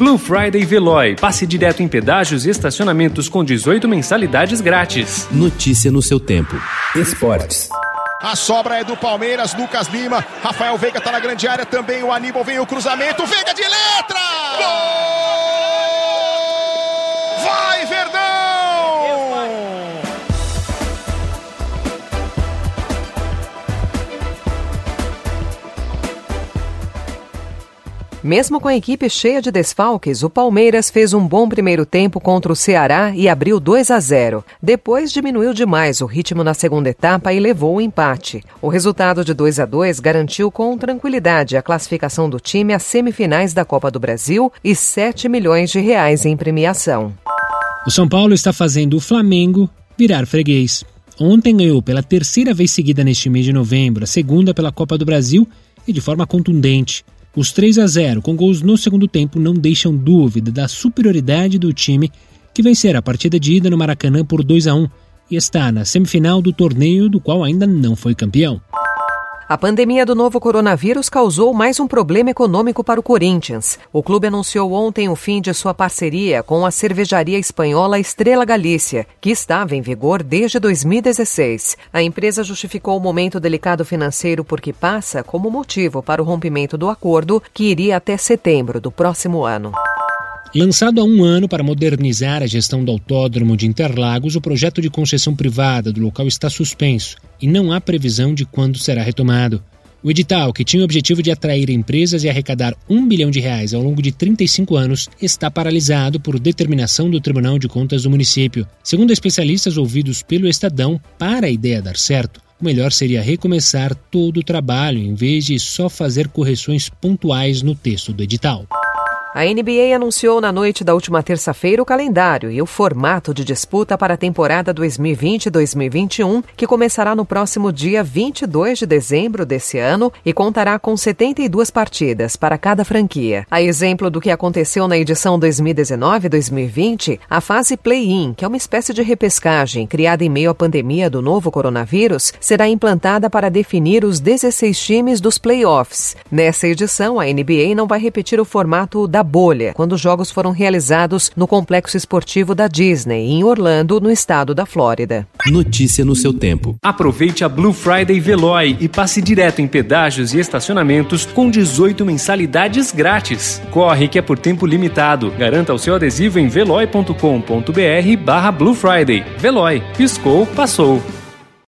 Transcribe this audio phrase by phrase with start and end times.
[0.00, 1.14] Blue Friday Veloy.
[1.16, 5.28] Passe direto em pedágios e estacionamentos com 18 mensalidades grátis.
[5.30, 6.56] Notícia no seu tempo.
[6.96, 7.68] Esportes.
[8.22, 10.24] A sobra é do Palmeiras, Lucas Lima.
[10.42, 12.02] Rafael Veiga tá na grande área também.
[12.02, 13.26] O Aníbal vem o cruzamento.
[13.26, 14.20] Veiga de letra!
[14.56, 15.19] Gol!
[28.22, 32.52] Mesmo com a equipe cheia de desfalques, o Palmeiras fez um bom primeiro tempo contra
[32.52, 34.44] o Ceará e abriu 2 a 0.
[34.62, 38.44] Depois diminuiu demais o ritmo na segunda etapa e levou o empate.
[38.60, 43.54] O resultado de 2 a 2 garantiu com tranquilidade a classificação do time às semifinais
[43.54, 47.14] da Copa do Brasil e 7 milhões de reais em premiação.
[47.86, 50.84] O São Paulo está fazendo o Flamengo virar freguês.
[51.18, 55.06] Ontem ganhou pela terceira vez seguida neste mês de novembro, a segunda pela Copa do
[55.06, 55.48] Brasil
[55.88, 57.02] e de forma contundente.
[57.34, 61.72] Os 3 a 0 com gols no segundo tempo não deixam dúvida da superioridade do
[61.72, 62.10] time
[62.52, 64.88] que vencer a partida de ida no Maracanã por 2 a 1
[65.30, 68.60] e está na semifinal do torneio do qual ainda não foi campeão.
[69.50, 73.80] A pandemia do novo coronavírus causou mais um problema econômico para o Corinthians.
[73.92, 79.08] O clube anunciou ontem o fim de sua parceria com a cervejaria espanhola Estrela Galícia,
[79.20, 81.76] que estava em vigor desde 2016.
[81.92, 86.88] A empresa justificou o momento delicado financeiro porque passa como motivo para o rompimento do
[86.88, 89.72] acordo, que iria até setembro do próximo ano.
[90.52, 94.90] Lançado há um ano para modernizar a gestão do autódromo de Interlagos, o projeto de
[94.90, 99.62] concessão privada do local está suspenso e não há previsão de quando será retomado.
[100.02, 103.72] O edital, que tinha o objetivo de atrair empresas e arrecadar um bilhão de reais
[103.72, 108.66] ao longo de 35 anos, está paralisado por determinação do Tribunal de Contas do município.
[108.82, 114.40] Segundo especialistas ouvidos pelo Estadão, para a ideia dar certo, o melhor seria recomeçar todo
[114.40, 118.66] o trabalho em vez de só fazer correções pontuais no texto do edital.
[119.32, 123.96] A NBA anunciou na noite da última terça-feira o calendário e o formato de disputa
[123.96, 130.32] para a temporada 2020-2021, que começará no próximo dia 22 de dezembro desse ano e
[130.32, 133.46] contará com 72 partidas para cada franquia.
[133.48, 138.92] A exemplo do que aconteceu na edição 2019-2020, a fase play-in, que é uma espécie
[138.92, 144.18] de repescagem criada em meio à pandemia do novo coronavírus, será implantada para definir os
[144.18, 146.16] 16 times dos playoffs.
[146.32, 150.30] Nessa edição, a NBA não vai repetir o formato da da bolha, quando os jogos
[150.30, 155.26] foram realizados no complexo esportivo da Disney, em Orlando, no estado da Flórida.
[155.46, 156.76] Notícia no seu tempo.
[156.82, 162.92] Aproveite a Blue Friday Veloy e passe direto em pedágios e estacionamentos com 18 mensalidades
[162.92, 163.60] grátis.
[163.70, 165.30] Corre que é por tempo limitado.
[165.32, 169.22] Garanta o seu adesivo em veloy.com.br barra Blue Friday.
[169.38, 169.82] Veloy.
[169.96, 171.02] Piscou, passou.